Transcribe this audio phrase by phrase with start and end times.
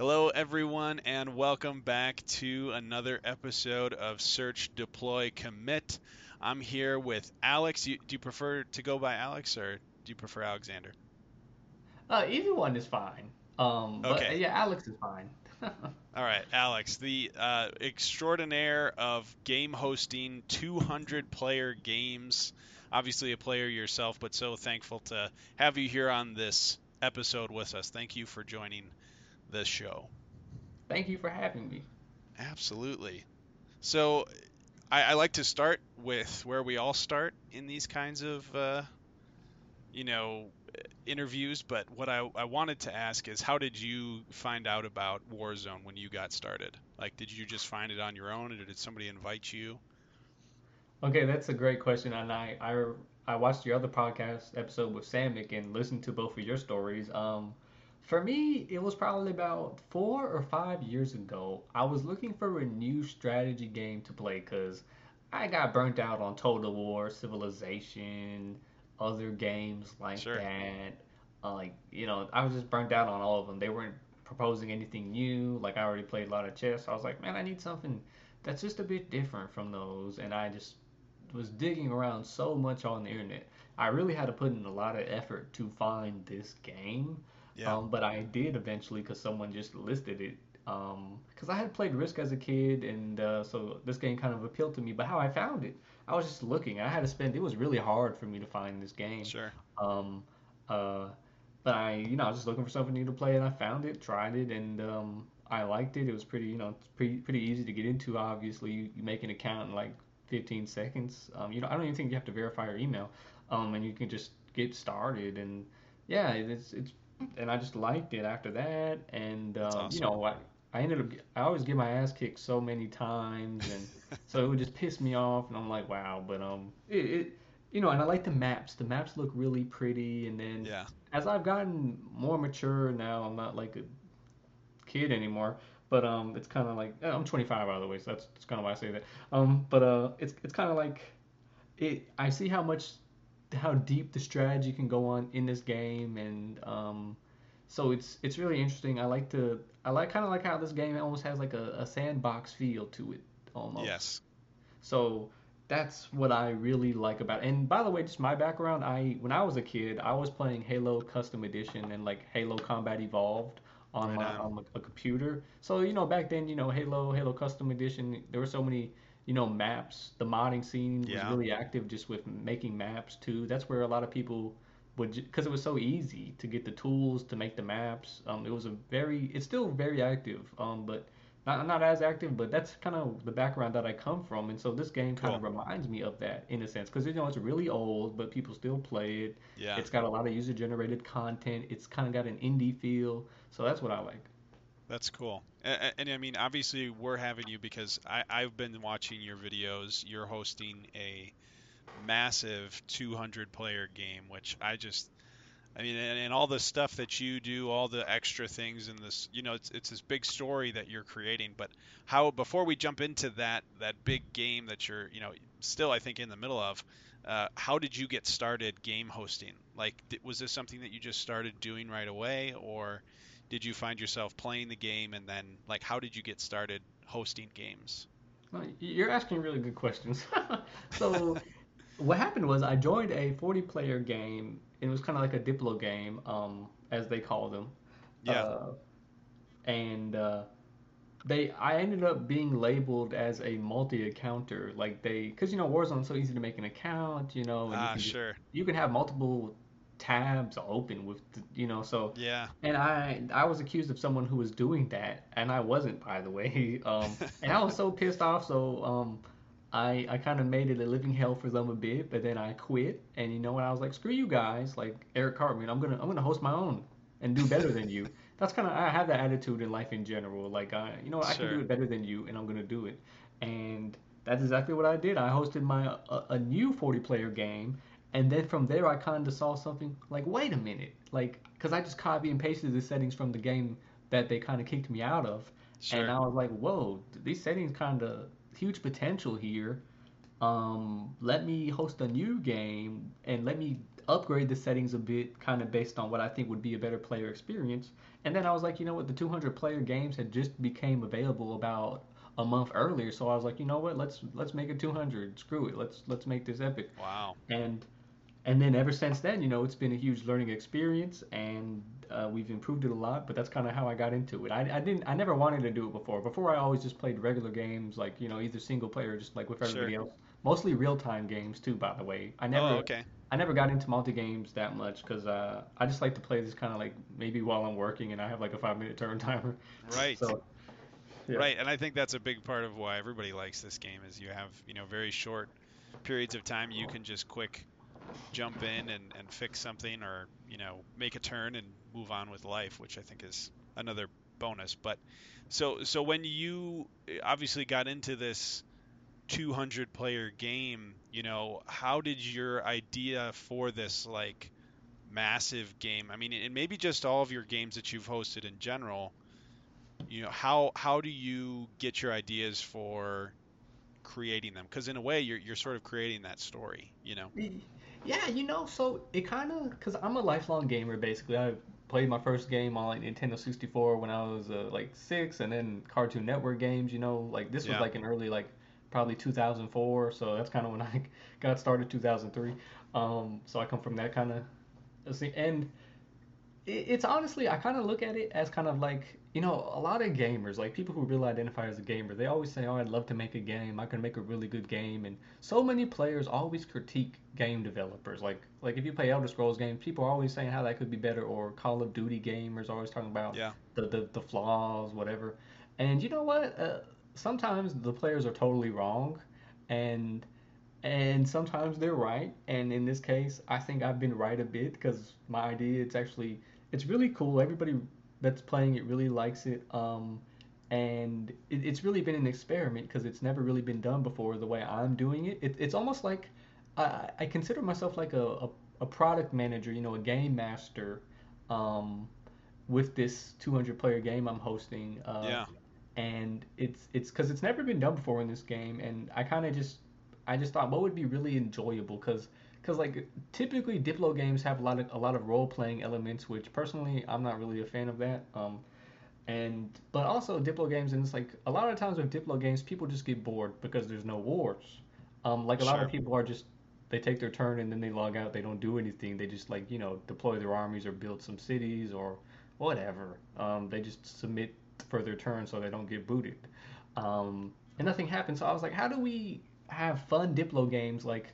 [0.00, 5.98] Hello, everyone, and welcome back to another episode of Search, Deploy, Commit.
[6.40, 7.86] I'm here with Alex.
[7.86, 10.92] You, do you prefer to go by Alex or do you prefer Alexander?
[12.08, 13.28] Uh, either one is fine.
[13.58, 14.38] Um, but Okay.
[14.38, 15.28] yeah, Alex is fine.
[15.62, 22.54] All right, Alex, the uh, extraordinaire of game hosting 200 player games.
[22.90, 27.74] Obviously, a player yourself, but so thankful to have you here on this episode with
[27.74, 27.90] us.
[27.90, 28.84] Thank you for joining
[29.50, 30.08] this show.
[30.88, 31.84] Thank you for having me.
[32.38, 33.24] Absolutely.
[33.80, 34.26] So,
[34.90, 38.82] I, I like to start with where we all start in these kinds of, uh,
[39.92, 40.46] you know,
[41.06, 41.62] interviews.
[41.62, 45.84] But what I, I wanted to ask is, how did you find out about Warzone
[45.84, 46.76] when you got started?
[46.98, 49.78] Like, did you just find it on your own, or did somebody invite you?
[51.02, 52.84] Okay, that's a great question, and I I,
[53.26, 57.10] I watched your other podcast episode with Samick and listened to both of your stories.
[57.14, 57.54] Um,
[58.02, 61.62] for me, it was probably about four or five years ago.
[61.74, 64.82] I was looking for a new strategy game to play because
[65.32, 68.56] I got burnt out on Total War, Civilization,
[68.98, 70.38] other games like Sure.
[70.38, 70.96] that.
[71.42, 73.58] Uh, like you know, I was just burnt out on all of them.
[73.58, 75.58] They weren't proposing anything new.
[75.58, 76.86] Like I already played a lot of chess.
[76.88, 78.00] I was like, man, I need something
[78.42, 80.18] that's just a bit different from those.
[80.18, 80.74] And I just
[81.32, 83.46] was digging around so much on the internet.
[83.78, 87.16] I really had to put in a lot of effort to find this game.
[87.56, 87.74] Yeah.
[87.74, 90.36] Um, but I did eventually because someone just listed it.
[90.66, 94.34] Um, because I had played Risk as a kid, and uh, so this game kind
[94.34, 94.92] of appealed to me.
[94.92, 95.74] But how I found it,
[96.06, 96.80] I was just looking.
[96.80, 97.34] I had to spend.
[97.34, 99.24] It was really hard for me to find this game.
[99.24, 99.52] Sure.
[99.78, 100.22] Um,
[100.68, 101.06] uh,
[101.62, 103.50] but I, you know, I was just looking for something new to play, and I
[103.50, 106.08] found it, tried it, and um, I liked it.
[106.08, 108.16] It was pretty, you know, pretty pretty easy to get into.
[108.16, 109.94] Obviously, you, you make an account in like
[110.28, 111.30] 15 seconds.
[111.34, 113.10] Um, you know, I don't even think you have to verify your email.
[113.50, 115.66] Um, and you can just get started, and
[116.06, 116.92] yeah, it's it's,
[117.36, 120.36] and I just liked it after that, and um, you know, I
[120.72, 123.88] I ended up, I always get my ass kicked so many times, and
[124.26, 127.32] so it would just piss me off, and I'm like, wow, but um, it, it
[127.72, 128.74] you know, and I like the maps.
[128.74, 130.86] The maps look really pretty, and then Yeah.
[131.12, 133.82] as I've gotten more mature now, I'm not like a
[134.86, 135.56] kid anymore.
[135.88, 138.44] But um, it's kind of like uh, I'm 25 by the way, so that's, that's
[138.44, 139.02] kind of why I say that.
[139.32, 141.00] Um, but uh, it's it's kind of like
[141.78, 142.08] it.
[142.18, 142.92] I see how much
[143.54, 147.16] how deep the strategy can go on in this game, and um,
[147.68, 149.00] so it's it's really interesting.
[149.00, 151.76] I like to I like kind of like how this game almost has like a,
[151.78, 153.20] a sandbox feel to it
[153.54, 153.86] almost.
[153.86, 154.20] Yes.
[154.82, 155.30] So
[155.68, 157.48] that's what I really like about it.
[157.48, 160.30] And by the way, just my background, I when I was a kid, I was
[160.30, 163.60] playing Halo Custom Edition and like Halo Combat Evolved
[163.94, 164.64] on Right my on.
[164.74, 165.42] a, a computer.
[165.60, 168.92] So, you know, back then, you know, Halo Halo Custom Edition, there were so many,
[169.26, 170.12] you know, maps.
[170.18, 171.28] The modding scene was Yeah.
[171.30, 173.46] really active just with making maps too.
[173.46, 174.54] That's where a lot of people
[174.96, 178.22] would because it was so easy to get the tools to make the maps.
[178.26, 180.52] Um, it was a very it's still very active.
[180.58, 181.06] Um, but
[181.46, 184.60] not, not as active, but that's kind of the background that I come from, and
[184.60, 187.26] so this game kind of reminds me of that in a sense, because you know
[187.26, 189.38] it's really old, but people still play it.
[189.56, 189.78] Yeah.
[189.78, 191.64] It's got a lot of user-generated content.
[191.70, 194.22] It's kind of got an indie feel, so that's what I like.
[194.86, 195.42] That's cool.
[195.62, 200.04] And, I mean, obviously, we're having you because I, I've been watching your videos.
[200.06, 201.32] You're hosting a
[202.06, 205.10] massive 200 player game, which I just,
[205.76, 208.96] I mean, and, and all the stuff that you do, all the extra things in
[208.96, 211.52] this, you know, it's, it's this big story that you're creating.
[211.56, 211.70] But
[212.06, 215.98] how, before we jump into that, that big game that you're, you know, still, I
[215.98, 216.82] think, in the middle of,
[217.26, 219.52] uh, how did you get started game hosting?
[219.76, 223.02] Like, was this something that you just started doing right away, or
[223.50, 226.82] did you find yourself playing the game and then like how did you get started
[227.06, 228.08] hosting games?
[228.52, 230.26] Well, You're asking really good questions.
[230.90, 231.42] So
[231.98, 234.60] what happened was I joined a 40-player game.
[234.80, 237.70] It was kind of like a Diplo game, um, as they call them,
[238.22, 238.32] Yeah.
[238.32, 238.72] uh,
[239.64, 240.44] and uh,
[241.24, 244.72] they I ended up being labeled as a multi-accounter.
[244.76, 247.82] Like they, because you know Warzone's so easy to make an account, you know, and
[247.82, 248.36] you Ah, can sure.
[248.52, 249.54] you can have multiple
[250.00, 251.20] tabs open with,
[251.54, 252.48] you know, so Yeah.
[252.62, 256.20] and I I was accused of someone who was doing that, and I wasn't, by
[256.20, 256.80] the way.
[256.86, 259.18] Um, and I was so pissed off, so um,
[259.72, 262.36] I I kind of made it a living hell for them a bit, but then
[262.38, 263.64] I quit, and you know what?
[263.64, 266.52] I was like, screw you guys, like Eric Cartman, I'm gonna I'm gonna host my
[266.52, 266.82] own
[267.20, 268.06] and do better than you.
[268.38, 270.48] That's kind of I have that attitude in life in general.
[270.50, 272.86] Like I, you know, I can do it better than you, and I'm gonna do
[272.86, 272.98] it.
[273.42, 275.16] And that's exactly what I did.
[275.16, 277.78] I hosted my a, a new 40 player game,
[278.14, 281.72] and then from there I kind of saw something like, wait a minute, like because
[281.72, 283.76] I just copy and pasted the settings from the game
[284.10, 285.50] that they kind of kicked me out of,
[285.92, 289.82] and I was like, whoa, these settings kind of huge potential here.
[290.40, 293.78] Um, let me host a new game and let me
[294.08, 296.78] upgrade the settings a bit, kind of based on what I think would be a
[296.78, 297.90] better player experience.
[298.24, 301.02] And then I was like, you know what, the 200 player games had just became
[301.02, 302.04] available about
[302.38, 305.38] a month earlier, so I was like, you know what, let's let's make it 200.
[305.38, 306.90] Screw it, let's let's make this epic.
[306.98, 307.36] Wow.
[307.50, 307.84] And
[308.44, 312.28] and then ever since then, you know, it's been a huge learning experience, and uh,
[312.30, 313.26] we've improved it a lot.
[313.26, 314.52] But that's kind of how I got into it.
[314.52, 316.20] I, I didn't, I never wanted to do it before.
[316.20, 319.50] Before, I always just played regular games, like you know, either single player, just like
[319.50, 320.02] with everybody Sure.
[320.02, 320.12] else.
[320.42, 322.32] Mostly real time games too, by the way.
[322.38, 323.04] I never, Oh, okay.
[323.30, 326.40] I never got into multi games that much because uh, I just like to play
[326.40, 328.96] this kind of like maybe while I'm working, and I have like a five minute
[328.96, 329.54] turn timer.
[329.94, 330.18] Right.
[330.18, 330.42] So
[331.28, 331.36] yeah.
[331.36, 334.18] Right, and I think that's a big part of why everybody likes this game is
[334.18, 335.48] you have, you know, very short
[336.02, 337.64] periods of time you can just quick
[338.32, 342.30] jump in and, and fix something or, you know, make a turn and move on
[342.30, 344.08] with life, which I think is another
[344.38, 344.74] bonus.
[344.74, 344.98] But
[345.48, 348.62] so so when you eh, obviously got into this
[349.28, 354.50] 200 player game, you know, how did your idea for this like
[355.12, 358.58] massive game, I mean, and maybe just all of your games that you've hosted in
[358.58, 359.12] general,
[360.08, 363.32] you know how how do you get your ideas for
[364.02, 367.30] creating them because in a way you're, you're sort of creating that story you know
[368.04, 371.36] Yeah, you know, so it kind of because I'm a lifelong gamer basically.
[371.36, 371.54] I
[371.88, 375.52] played my first game on like Nintendo 64 when I was uh, like six, and
[375.52, 376.92] then Cartoon Network games.
[376.92, 377.80] You know, like this was Yeah.
[377.80, 378.48] like in early like
[378.90, 381.02] probably 2004, so that's kind of when I
[381.40, 382.54] got started 2003.
[382.94, 384.42] Um, so I come from that kind of
[385.36, 385.70] and
[386.66, 389.70] it, it's honestly I kind of look at it as kind of like you know
[389.74, 392.66] a lot of gamers like people who really identify as a gamer they always say
[392.66, 393.78] oh I'd love to make a game.
[393.78, 395.04] I can make a really good game.
[395.04, 398.22] And so many players always critique game developers.
[398.22, 400.90] Like like if you play Elder Scrolls games people are always saying how that could
[400.90, 403.52] be better or Call of Duty gamers are always talking about yeah.
[403.74, 405.36] the the, the flaws whatever.
[405.78, 406.58] And you know what?
[406.58, 406.80] Uh,
[407.14, 409.20] sometimes the players are totally wrong
[409.68, 410.26] and
[410.82, 412.34] and sometimes they're right.
[412.48, 415.94] And in this case i think i've been right a bit because my idea it's
[415.94, 416.40] actually
[416.72, 417.40] it's really cool.
[417.40, 417.74] Everybody
[418.20, 420.20] that's playing it really likes it um
[420.70, 424.46] and it, it's really been an experiment because it's never really been done before the
[424.46, 426.28] way i'm doing it, it it's almost like
[426.76, 428.48] i i consider myself like a, a,
[428.80, 431.02] a product manager you know a game master
[431.48, 432.08] um
[432.68, 435.44] with this 200 player game i'm hosting uh yeah.
[435.96, 439.44] and it's it's because it's never been done before in this game and i kind
[439.44, 439.78] of just
[440.28, 442.28] i just thought what would be really enjoyable because
[442.60, 446.28] because like typically diplo games have a lot of a lot of role playing elements
[446.28, 448.60] which personally i'm not really a fan of that um
[449.28, 452.62] and but also diplo games and it's like a lot of times with diplo games
[452.62, 454.80] people just get bored because there's no wars.
[455.24, 456.46] Um like a lot of people are just
[456.88, 459.48] they take their turn and then they log out they don't do anything they just
[459.50, 462.18] like you know deploy their armies or build some cities or
[462.58, 463.18] whatever.
[463.36, 464.54] Um they just submit
[464.88, 466.38] for their turn so they don't get booted.
[466.96, 471.04] Um and nothing happens so i was like how do we have fun diplo games
[471.04, 471.32] like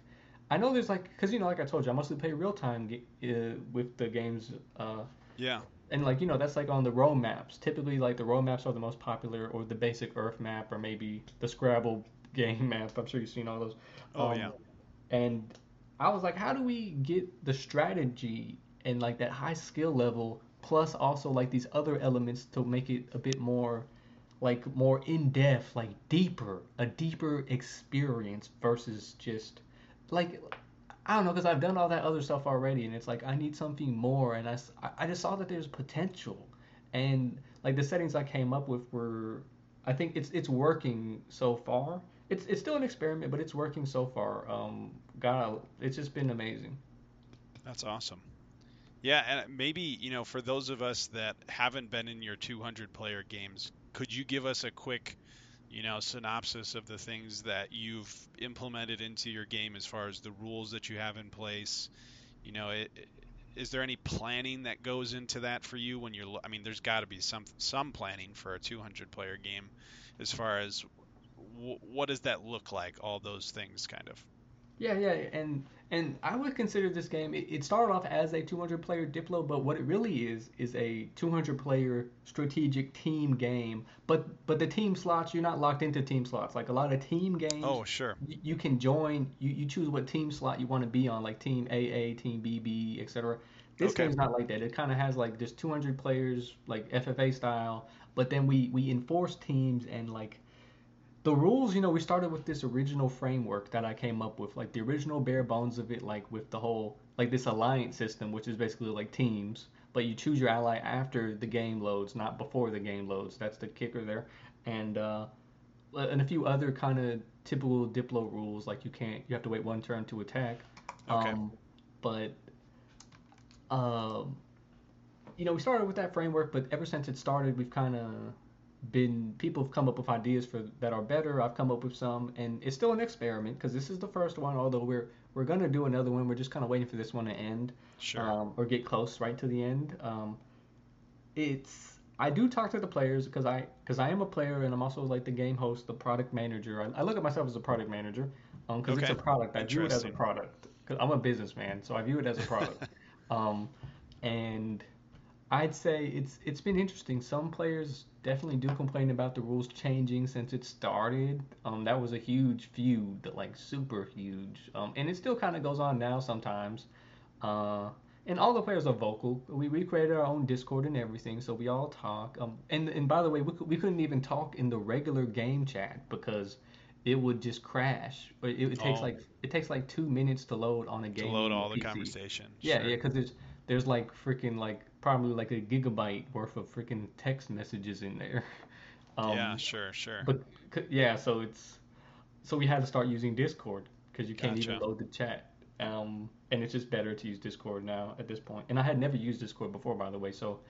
[0.50, 2.52] i know there's like because you know like i told you i mostly play real
[2.52, 2.88] time
[3.24, 3.26] uh,
[3.72, 5.02] with the games uh
[5.36, 5.60] yeah.
[5.90, 7.58] and like you know that's like on the road maps.
[7.58, 10.78] Typically like the road maps are the most popular or the basic earth map or
[10.78, 12.04] maybe the scrabble
[12.34, 12.96] game map.
[12.98, 13.74] I'm sure you've seen all those.
[14.14, 14.50] Oh Um, yeah.
[15.10, 15.58] and
[16.00, 20.42] i was like how do we get the strategy and like that high skill level
[20.62, 23.86] plus also like these other elements to make it a bit more
[24.40, 29.60] like more in depth like deeper a deeper experience versus just
[30.10, 30.40] like
[31.06, 33.36] I don't know because I've done all that other stuff already, and it's like I
[33.36, 34.58] need something more, and I
[34.98, 36.48] I just saw that there's potential,
[36.92, 39.42] and like the settings I came up with were,
[39.86, 42.00] I think it's it's working so far.
[42.28, 44.50] It's it's still an experiment, but it's working so far.
[44.50, 46.76] Um, God, it's just been amazing.
[47.64, 48.20] that's awesome
[49.02, 52.92] yeah and maybe you know for those of us that haven't been in your 200
[52.92, 55.16] player games could you give us a quick
[55.76, 60.20] you know synopsis of the things that you've implemented into your game as far as
[60.20, 61.90] the rules that you have in place?
[62.44, 62.90] You know it,
[63.56, 66.80] is there any planning that goes into that for you when you're i mean there's
[66.80, 69.70] got to be some some planning for a 200 player game
[70.20, 70.84] as far as
[71.36, 74.24] w- what does that look like all those things kind of
[74.78, 77.32] Yeah, yeah, and and I would consider this game.
[77.34, 80.74] It, it started off as a 200 player Diplo, but what it really is is
[80.74, 83.86] a 200 player strategic team game.
[84.06, 86.54] But but the team slots you're not locked into team slots.
[86.54, 89.30] Like a lot of team games, oh sure you, you can join.
[89.38, 92.40] You, you choose what team slot you want to be on, like Team AA, Team
[92.42, 93.38] BB, etc.
[93.78, 94.04] This Okay.
[94.04, 94.62] game's not like that.
[94.62, 97.88] It kind of has like just 200 players, like FFA style.
[98.14, 100.40] But then we we enforce teams and like
[101.26, 104.56] the rules, you know, we started with this original framework that I came up with,
[104.56, 108.30] like the original bare bones of it, like with the whole, like this alliance system,
[108.30, 112.38] which is basically like teams, but you choose your ally after the game loads, not
[112.38, 113.36] before the game loads.
[113.36, 114.26] That's the kicker there.
[114.66, 115.26] And, uh,
[115.96, 119.48] and a few other kind of typical Diplo rules, like you can't, you have to
[119.48, 120.60] wait one turn to attack.
[121.10, 121.30] Okay.
[121.30, 121.50] Um,
[122.02, 122.34] but
[123.72, 124.36] um,
[125.36, 128.12] you know, we started with that framework, but ever since it started, we've kind of
[128.92, 131.40] been people have come up with ideas for that are better.
[131.42, 134.38] I've come up with some, and it's still an experiment because this is the first
[134.38, 134.56] one.
[134.56, 137.26] Although we're we're gonna do another one, we're just kind of waiting for this one
[137.26, 138.22] to end, Sure.
[138.22, 139.96] um, or get close right to the end.
[140.00, 140.36] Um,
[141.34, 144.72] it's I do talk to the players because I because I am a player and
[144.72, 146.82] I'm also like the game host, the product manager.
[146.82, 148.30] I, I look at myself as a product manager
[148.68, 149.56] um because it's a product.
[149.56, 152.38] I view it as a product because I'm a businessman, so I view it as
[152.38, 152.88] a product.
[153.30, 153.68] um,
[154.22, 154.84] and
[155.50, 157.20] I'd say it's it's been interesting.
[157.20, 161.40] Some players definitely do complain about the rules changing since it started.
[161.64, 164.70] Um, that was a huge feud, like super huge.
[164.74, 166.86] Um, and it still kind of goes on now sometimes.
[167.42, 167.90] Uh,
[168.26, 169.40] and all the players are vocal.
[169.48, 172.36] We, we created our own Discord and everything, so we all talk.
[172.40, 175.64] Um, and and by the way, we, we couldn't even talk in the regular game
[175.64, 176.56] chat because
[177.04, 178.34] it would just crash.
[178.42, 179.02] It, it takes Oh.
[179.02, 181.26] like it takes like two minutes to load on a game.
[181.26, 181.82] to load all the PC.
[181.84, 182.46] conversation.
[182.62, 182.88] Yeah, Sure.
[182.90, 183.32] yeah, because there's
[183.68, 188.42] there's like freaking like probably like a gigabyte worth of freaking text messages in there.
[189.18, 190.20] Um, yeah, sure, sure.
[190.26, 190.42] But
[190.90, 191.78] yeah, so it's
[192.42, 195.52] so we had to start using Discord because you can't even load the chat.
[195.80, 198.66] Um, and it's just better to use Discord now at this point.
[198.68, 200.32] And I had never used Discord before, by the way.
[200.32, 200.60] So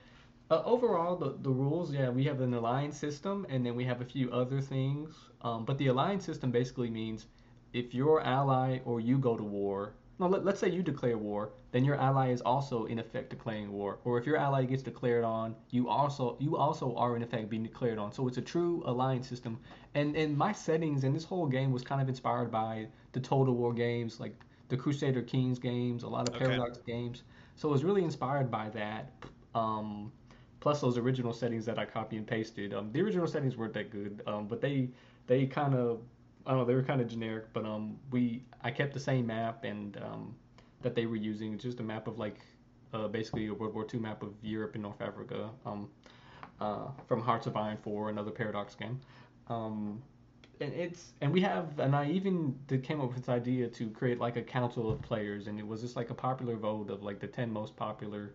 [0.49, 3.99] uh, overall, the the rules, yeah, we have an alliance system, and then we have
[3.99, 5.13] a few other things.
[5.41, 7.25] Um, but the alliance system basically means
[7.73, 11.51] if your ally or you go to war, no, let, let's say you declare war,
[11.71, 13.99] then your ally is also in effect declaring war.
[14.03, 17.63] Or if your ally gets declared on, you also you also are in effect being
[17.63, 18.11] declared on.
[18.11, 19.59] So it's a true alliance system.
[19.95, 23.53] And and my settings and this whole game was kind of inspired by the Total
[23.53, 24.35] War games, like
[24.69, 26.37] the Crusader Kings games, a lot of Okay.
[26.37, 27.23] Paradox games.
[27.55, 29.11] So it was really inspired by that.
[29.55, 30.11] Um,
[30.59, 32.73] plus those original settings that I copy and pasted.
[32.73, 34.89] Um, the original settings weren't that good, um, but they
[35.27, 36.01] they kind of
[36.47, 37.45] I don't know they were kind of generic.
[37.53, 40.35] But um, we I kept the same map and um,
[40.81, 41.53] that they were using.
[41.53, 42.39] It's just a map of like
[42.93, 45.49] uh, basically a World War II map of Europe and North Africa.
[45.65, 45.89] Um,
[46.59, 48.99] uh, from Hearts of Iron 4, another Paradox game.
[49.47, 50.01] Um,
[50.59, 54.19] and it's and we have and I even came up with this idea to create
[54.19, 57.19] like a council of players, and it was just like a popular vote of like
[57.19, 58.33] the ten most popular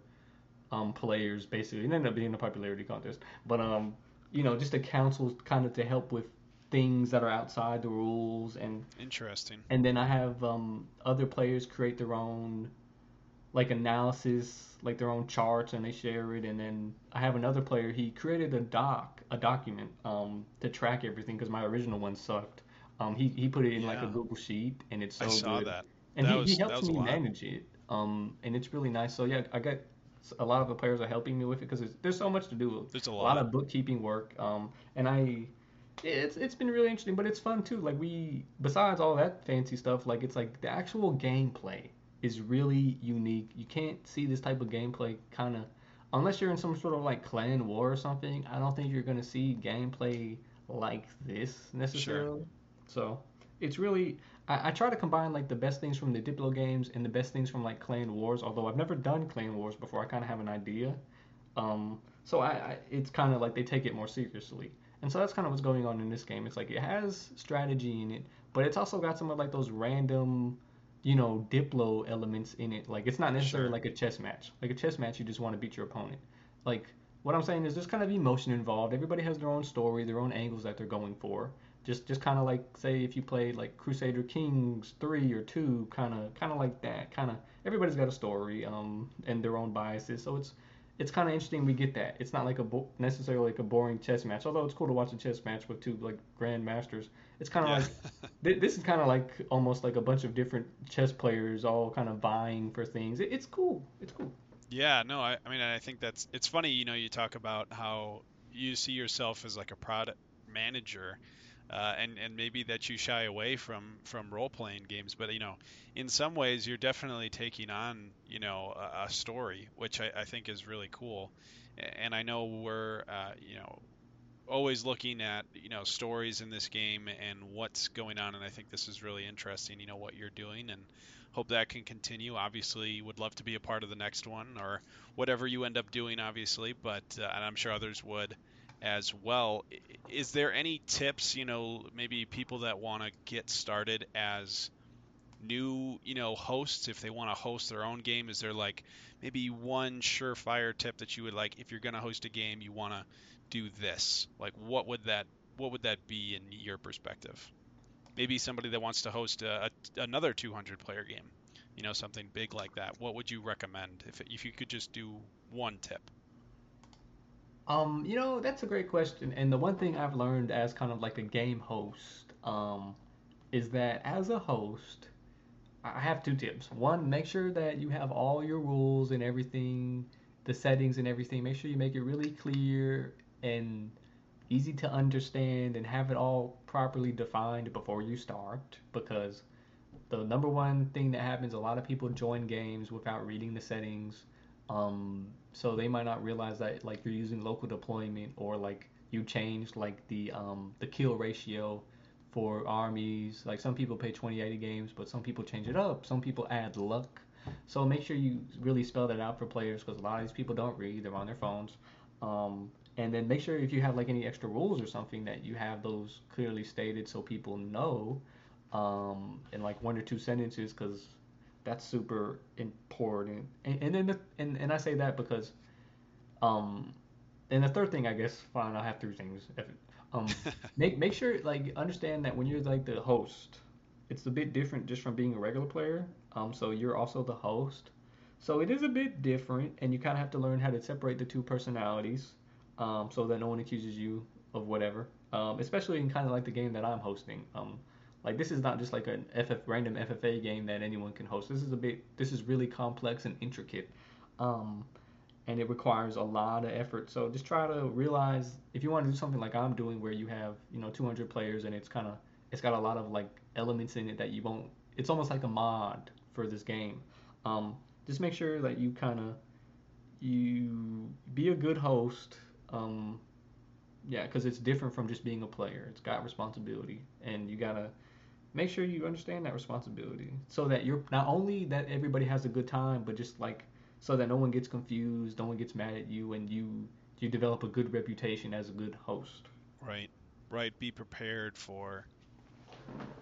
[0.70, 1.80] um, players, basically.
[1.80, 3.94] It ended up being a popularity contest, but um,
[4.30, 6.26] you know, just a council kind of to help with
[6.72, 9.58] things that are outside the rules, and Interesting.
[9.70, 12.70] and then I have um, other players create their own
[13.52, 16.44] like analysis, like their own charts, and they share it.
[16.44, 17.92] And then I have another player.
[17.92, 22.62] He created a doc, a document, um, to track everything because my original one sucked.
[22.98, 25.58] Um, he he put it in like a Google sheet, and it's so I saw
[25.58, 25.66] good.
[25.68, 25.84] that.
[26.16, 27.64] And That he, was- he helps me manage it.
[27.88, 29.14] Um, and it's really nice.
[29.14, 29.76] So yeah, I got
[30.38, 32.54] a lot of the players are helping me with it because there's so much to
[32.54, 33.22] do There's a lot.
[33.22, 34.34] a lot of bookkeeping work.
[34.38, 35.46] Um, and I,
[36.02, 37.78] it's it's been really interesting, but it's fun too.
[37.78, 41.88] Like we, besides all that fancy stuff, like it's like the actual gameplay
[42.22, 43.50] is really unique.
[43.54, 45.64] You can't see this type of gameplay kind of
[46.12, 48.46] unless you're in some sort of like clan war or something.
[48.50, 50.36] I don't think you're gonna see gameplay
[50.68, 52.42] like this necessarily.
[52.86, 53.20] So
[53.60, 54.18] it's really
[54.48, 57.08] I, I try to combine like the best things from the Diplo games and the
[57.08, 58.42] best things from like Clan Wars.
[58.42, 60.94] Although I've never done Clan Wars before, I kind of have an idea.
[61.56, 64.70] Um, so I, I it's kind of like they take it more seriously,
[65.02, 66.46] and so that's kind of what's going on in this game.
[66.46, 69.70] It's like it has strategy in it, but it's also got some of like those
[69.70, 70.58] random,
[71.02, 72.88] you know, Diplo elements in it.
[72.88, 73.72] Like it's not necessarily Sure.
[73.72, 74.52] like a chess match.
[74.62, 76.20] Like a chess match, you just want to beat your opponent.
[76.64, 76.86] Like
[77.24, 78.94] what I'm saying is there's kind of emotion involved.
[78.94, 81.50] Everybody has their own story, their own angles that they're going for.
[81.84, 85.88] Just just kind of like say if you played like Crusader Kings 3 or 2,
[85.90, 87.10] kind of kind of like that.
[87.10, 90.22] Kind of everybody's got a story um and their own biases.
[90.22, 90.52] So it's
[91.02, 92.16] it's kind of interesting we get that.
[92.20, 94.46] It's not like a bo- necessarily like a boring chess match.
[94.46, 97.08] Although it's cool to watch a chess match with two like grandmasters.
[97.40, 97.76] It's kind of Yeah.
[98.22, 101.64] like Th- this is kind of like almost like a bunch of different chess players
[101.64, 103.20] all kind of vying for things.
[103.20, 103.82] It, it's cool.
[104.00, 104.32] It's cool.
[104.70, 106.70] Yeah, no, I, I mean, I think that's it's funny.
[106.70, 110.18] You know, you talk about how you see yourself as like a product
[110.52, 111.18] manager,
[111.72, 115.38] uh, and and maybe that you shy away from from role playing games, but you
[115.38, 115.54] know,
[115.96, 120.24] in some ways, you're definitely taking on you know a, a story, which I, I
[120.24, 121.30] think is really cool.
[121.98, 123.78] And I know we're uh, you know
[124.46, 128.50] always looking at you know stories in this game and what's going on, and I
[128.50, 129.80] think this is really interesting.
[129.80, 130.82] You know what you're doing and
[131.32, 132.36] hope that can continue.
[132.36, 134.82] Obviously, would love to be a part of the next one or
[135.14, 138.36] whatever you end up doing, obviously, but uh, and I'm sure others would
[138.82, 139.64] as well.
[140.08, 144.70] Is there any tips, you know, maybe people that want to get started as
[145.40, 148.30] new, you know, hosts if they want to host their own game?
[148.30, 148.84] Is there like
[149.22, 152.62] maybe one surefire tip that you would like if you're going to host a game,
[152.62, 153.04] you want to
[153.50, 154.28] do this?
[154.40, 155.26] Like what would that
[155.58, 157.52] what would that be in your perspective?
[158.16, 161.30] Maybe somebody that wants to host a, a, another 200 player game.
[161.76, 164.92] you know, something big like that, what would you recommend if if you could just
[164.92, 165.20] do
[165.50, 166.10] one tip?
[167.68, 169.32] Um, you know, that's a great question.
[169.36, 172.94] And the one thing I've learned as kind of like a game host, um,
[173.52, 175.08] is that as a host,
[175.84, 176.70] I have two tips.
[176.72, 180.06] One, make sure that you have all your rules and everything,
[180.44, 181.42] the settings and everything.
[181.42, 183.90] Make sure you make it really clear and
[184.48, 189.42] easy to understand and have it all properly defined before you start because
[190.10, 193.60] the number one thing that happens a lot of people join games without reading the
[193.60, 194.26] settings
[194.68, 199.22] um, so they might not realize that like you're using local deployment or like you
[199.22, 201.82] changed like the um, the kill ratio
[202.30, 203.42] for armies.
[203.44, 206.06] Like some people pay 2080 games but some people change it up.
[206.06, 207.20] Some people add luck.
[207.66, 210.32] So make sure you really spell that out for players because a lot of these
[210.32, 211.04] people don't read.
[211.04, 211.76] They're on their phones.
[212.22, 215.44] Um, and then make sure if you have like any extra rules or something that
[215.44, 218.20] you have those clearly stated so people know
[218.72, 221.06] um, in like one or two sentences because
[221.64, 223.46] that's super important.
[223.64, 225.52] And, and then the, and, and I say that because
[226.42, 226.94] um
[227.50, 229.48] and the third thing I guess fine I'll have three things.
[230.12, 230.26] Um
[230.76, 233.60] make make sure like understand that when you're like the host,
[234.10, 236.06] it's a bit different just from being a regular player.
[236.32, 237.90] Um so you're also the host.
[238.40, 240.82] So it is a bit different and you kind of have to learn how to
[240.82, 242.32] separate the two personalities
[242.78, 245.08] um so that no one accuses you of whatever.
[245.32, 247.44] Um especially in kind of like the game that I'm hosting.
[247.54, 247.78] Um
[248.24, 251.48] like this is not just like an FF random FFA game that anyone can host.
[251.48, 253.90] This is a bit this is really complex and intricate.
[254.38, 254.84] Um,
[255.48, 257.10] and it requires a lot of effort.
[257.10, 260.12] So just try to realize if you want to do something like I'm doing where
[260.12, 262.16] you have, you know, 200 players and it's kind of
[262.52, 265.42] it's got a lot of like elements in it that you won't it's almost like
[265.42, 267.00] a mod for this game.
[267.44, 267.76] Um,
[268.06, 269.34] just make sure that you kind of
[270.20, 272.36] you be a good host.
[272.70, 273.20] Um,
[274.08, 275.86] yeah, because it's different from just being a player.
[275.90, 277.90] It's got responsibility, and you gotta
[278.54, 282.48] make sure you understand that responsibility so that you're not only that everybody has a
[282.48, 283.64] good time, but just like
[284.00, 286.88] so that no one gets confused, no one gets mad at you, and you
[287.20, 289.42] you develop a good reputation as a good host.
[289.80, 290.10] Right,
[290.50, 290.76] right.
[290.78, 292.06] Be prepared for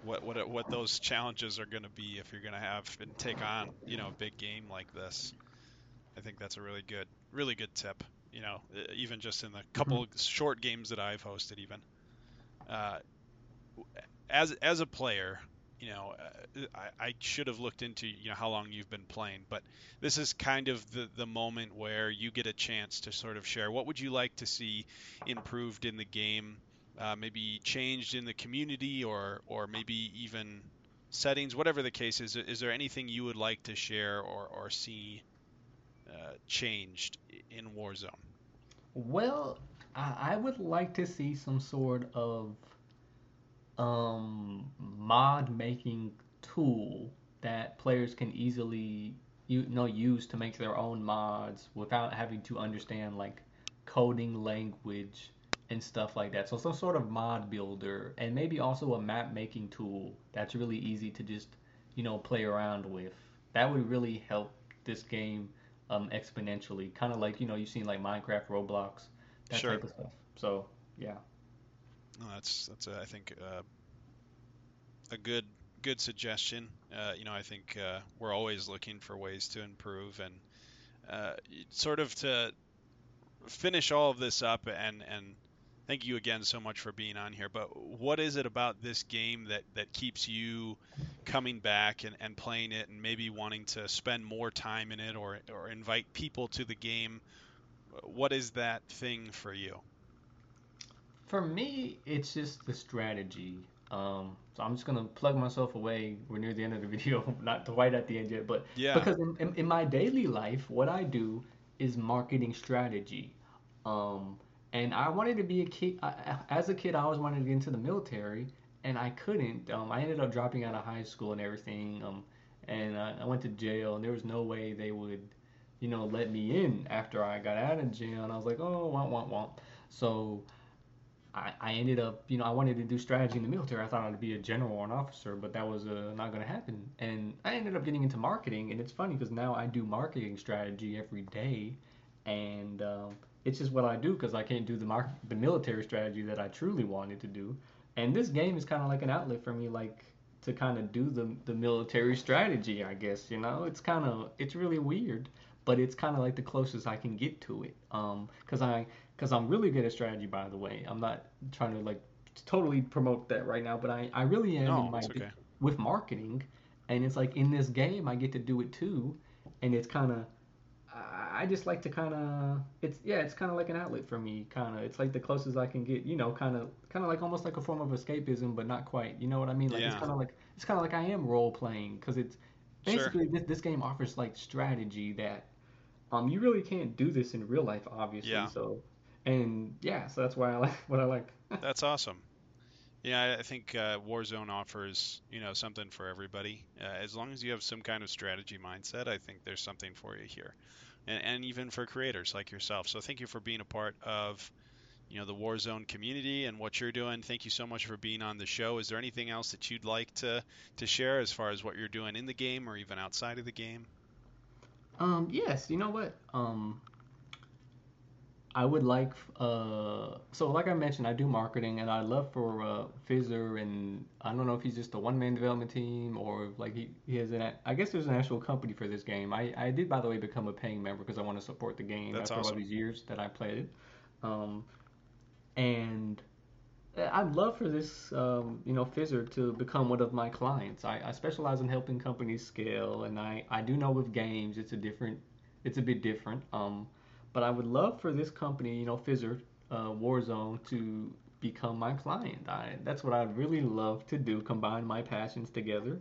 [0.05, 3.16] what what what those challenges are going to be if you're going to have and
[3.18, 5.33] take on you know a big game like this.
[6.16, 8.02] I think that's a really good really good tip.
[8.33, 8.61] You know,
[8.94, 10.16] even just in the couple mm-hmm.
[10.16, 11.81] short games that I've hosted, even.
[12.68, 12.98] Uh,
[14.31, 15.40] as as a player,
[15.81, 19.07] you know, uh, I, I, should have looked into you know how long you've been
[19.09, 19.62] playing, but
[20.01, 23.47] this is kind of the the moment where you get a chance to sort of
[23.47, 24.87] share what would you like to see
[25.27, 26.57] improved in the game,
[26.99, 30.61] uh, maybe changed in the community, or or maybe even
[31.11, 32.37] settings, whatever the case is.
[32.37, 35.23] Is there anything you would like to share or or see
[36.09, 37.19] uh, changed
[37.51, 38.11] in Warzone?
[38.95, 39.59] Well,
[39.95, 42.55] I would like to see some sort of
[43.81, 46.12] um, mod making
[46.43, 49.14] tool that players can easily
[49.47, 53.43] you know use to make their own mods without having to understand like
[53.87, 55.33] coding language
[55.71, 56.49] and stuff like that.
[56.49, 60.77] So some sort of mod builder and maybe also a map making tool that's really
[60.77, 61.49] easy to just
[61.95, 63.14] you know play around with.
[63.55, 64.53] That would really help
[64.85, 65.49] this game
[65.88, 66.95] um, exponentially.
[66.95, 69.05] Kind of like you know you've seen like Minecraft, Roblox,
[69.49, 69.73] that sure.
[69.73, 70.12] type of stuff.
[70.37, 70.66] So
[70.99, 71.14] yeah.
[72.28, 73.62] That's that's I think uh,
[75.11, 75.44] a good
[75.83, 76.68] good suggestion.
[76.94, 80.35] Uh, you know, I think uh, we're always looking for ways to improve and
[81.09, 81.33] uh,
[81.70, 82.52] sort of to
[83.46, 85.35] finish all of this up and and
[85.87, 87.48] thank you again so much for being on here.
[87.48, 90.76] But what is it about this game that that keeps you
[91.24, 95.16] coming back and, and playing it and maybe wanting to spend more time in it
[95.16, 97.20] or or invite people to the game?
[98.04, 99.80] What is that thing for you?
[101.31, 103.55] For me, it's just the strategy.
[103.93, 106.16] Um, so I'm just gonna plug myself away.
[106.29, 108.95] We're near the end of the video, not quite at the end yet, but yeah.
[108.95, 111.45] because in, in, in, my daily life, what I do
[111.79, 113.31] is marketing strategy.
[113.87, 114.40] Um,
[114.73, 116.01] and I wanted to be a kid.
[116.03, 116.14] I,
[116.51, 118.49] as a kid, I always wanted to get into the military,
[118.83, 119.71] and I couldn't.
[119.71, 122.03] Um, I ended up dropping out of high school and everything.
[122.05, 122.25] Um,
[122.66, 125.23] and I, I went to jail, and there was no way they would,
[125.79, 128.25] you know, let me in after I got out of jail.
[128.25, 129.51] And I was like, oh, want, want, want.
[129.90, 130.43] So
[131.35, 133.85] I, I ended up, you know, I wanted to do strategy in the military.
[133.85, 136.43] I thought I'd be a general or an officer, but that was uh, not going
[136.43, 136.90] to happen.
[136.99, 140.37] And I ended up getting into marketing, and it's funny because now I do marketing
[140.37, 141.75] strategy every day,
[142.27, 145.85] and um, it's just what I do because I can't do the mar- the military
[145.85, 147.57] strategy that I truly wanted to do.
[147.97, 150.05] And this game is kind of like an outlet for me, like
[150.43, 152.83] to kind of do the the military strategy.
[152.85, 155.29] I guess you know, it's kind of it's really weird,
[155.64, 157.77] but it's kind of like the closest I can get to it.
[157.93, 158.87] Um, because I
[159.20, 160.83] because I'm really good at strategy, by the way.
[160.88, 162.00] I'm not trying to like
[162.46, 165.28] totally promote that right now, but I, I really am no, in my okay.
[165.61, 166.42] with marketing,
[166.88, 169.14] and it's like in this game I get to do it too,
[169.61, 170.24] and it's kind of
[171.40, 174.18] I just like to kind of it's yeah it's kind of like an outlet for
[174.18, 177.04] me kind of it's like the closest I can get you know kind of kind
[177.04, 179.54] of like almost like a form of escapism but not quite you know what I
[179.54, 182.16] mean like it's kind of like it's kind of like I am role playing because
[182.16, 182.37] it's
[182.87, 182.96] Sure.
[182.96, 185.44] basically this, this game offers like strategy that
[186.12, 188.46] um you really can't do this in real life obviously Yeah.
[188.46, 188.83] so
[189.26, 191.26] and yeah so that's why I like what I like
[191.61, 192.18] That's awesome.
[193.02, 196.64] Yeah, I- think uh, Warzone offers you know something for everybody.
[196.80, 199.92] Uh, as long as you have some kind of strategy mindset, I think there's something
[199.94, 200.54] for you here,
[201.09, 202.87] and, and even for creators like yourself.
[202.88, 204.50] So thank you for being a part of
[205.09, 207.22] you know the Warzone community and what you're doing.
[207.22, 208.78] Thank you so much for being on the show.
[208.78, 210.44] Is there anything else that you'd like to
[210.76, 213.44] to share as far as what you're doing in the game or even outside of
[213.44, 213.87] the game?
[215.00, 216.14] Um, yes, you know what?
[216.35, 216.80] Um,
[218.52, 222.62] I would like, uh, so like I mentioned, I do marketing, and I love for
[222.62, 226.74] uh, Fizzer, and I don't know if he's just a one-man development team or like
[226.74, 229.32] he, he has an, I guess there's an actual company for this game.
[229.32, 231.76] I, I did, by the way, become a paying member because I want to support
[231.76, 233.70] the game That's after all these years that I played it.
[234.24, 234.64] Um,
[235.56, 236.20] and
[236.96, 240.84] I'd love for this, um, you know, Fizzer to become one of my clients.
[240.84, 244.72] I, I specialize in helping companies scale, and I, I do know with games it's
[244.72, 245.20] a different,
[245.62, 246.42] it's a bit different.
[246.52, 246.88] Um,
[247.33, 249.40] but I would love for this company, you know, Fizzer,
[249.71, 252.49] uh, Warzone, to become my client.
[252.49, 254.40] I, that's what I'd really love to do.
[254.40, 255.99] Combine my passions together,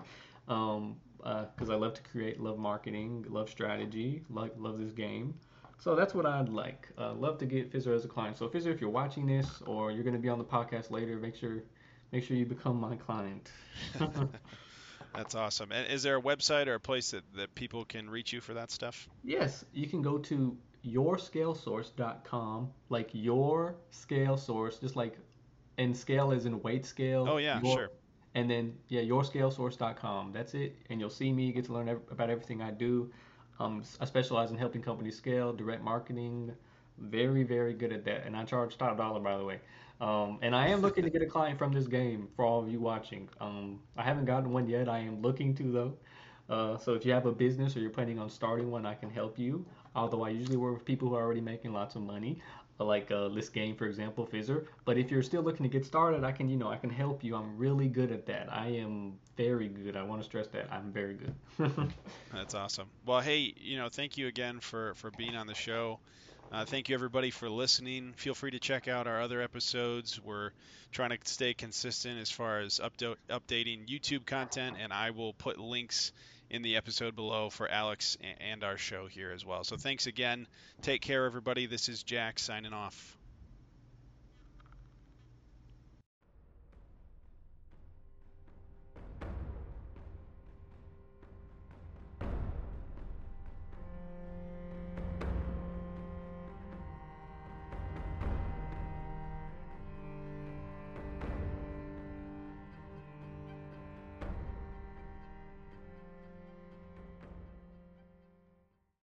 [0.47, 5.35] um, because I love to create, love marketing, love strategy, love love this game.
[5.79, 6.89] So that's what I'd like.
[6.97, 8.37] Uh, love to get Fizzer as a client.
[8.37, 11.17] So Fizzer, if you're watching this or you're going to be on the podcast later,
[11.17, 11.63] make sure
[12.11, 13.51] make sure you become my client.
[15.15, 15.71] That's awesome.
[15.71, 18.53] And is there a website or a place that, that people can reach you for
[18.53, 19.07] that stuff?
[19.23, 25.17] yes, you can go to yourscalesource.com, like your scale source, just like
[25.77, 27.25] and scale is in weight scale.
[27.29, 27.89] Oh yeah, your- sure.
[28.35, 30.31] And then yeah, yourscalesource.com.
[30.33, 33.11] That's it, and you'll see me get to learn ev- about everything I do.
[33.59, 36.51] Um, I specialize in helping companies scale, direct marketing.
[36.99, 39.59] Very, very good at that, and I charge top dollar, by the way.
[40.01, 42.69] Um, and I am looking to get a client from this game for all of
[42.69, 43.27] you watching.
[43.41, 44.87] Um, I haven't gotten one yet.
[44.87, 45.93] I am looking to though.
[46.53, 49.09] Uh, so if you have a business or you're planning on starting one, I can
[49.09, 49.65] help you.
[49.99, 52.41] Although I usually work with people who are already making lots of money,
[52.79, 54.65] uh, like uh, this game, for example, Fizzer.
[54.85, 57.23] But if you're still looking to get started, I can, you know, I can help
[57.23, 57.35] you.
[57.35, 58.47] I'm really good at that.
[58.51, 59.97] I am very good.
[59.97, 61.35] I want to stress that I'm very good.
[62.33, 62.87] That's awesome.
[63.05, 65.99] Well, hey, you know, thank you again for for being on the show.
[66.51, 68.13] Uh, thank you everybody for listening.
[68.15, 70.19] Feel free to check out our other episodes.
[70.23, 70.51] We're
[70.91, 76.11] trying to stay consistent as far as updating YouTube content, and I will put links
[76.49, 79.63] in the episode below for Alex and our show here as well.
[79.63, 80.47] So thanks again.
[80.81, 81.65] Take care, everybody.
[81.65, 83.18] This is Jack signing off.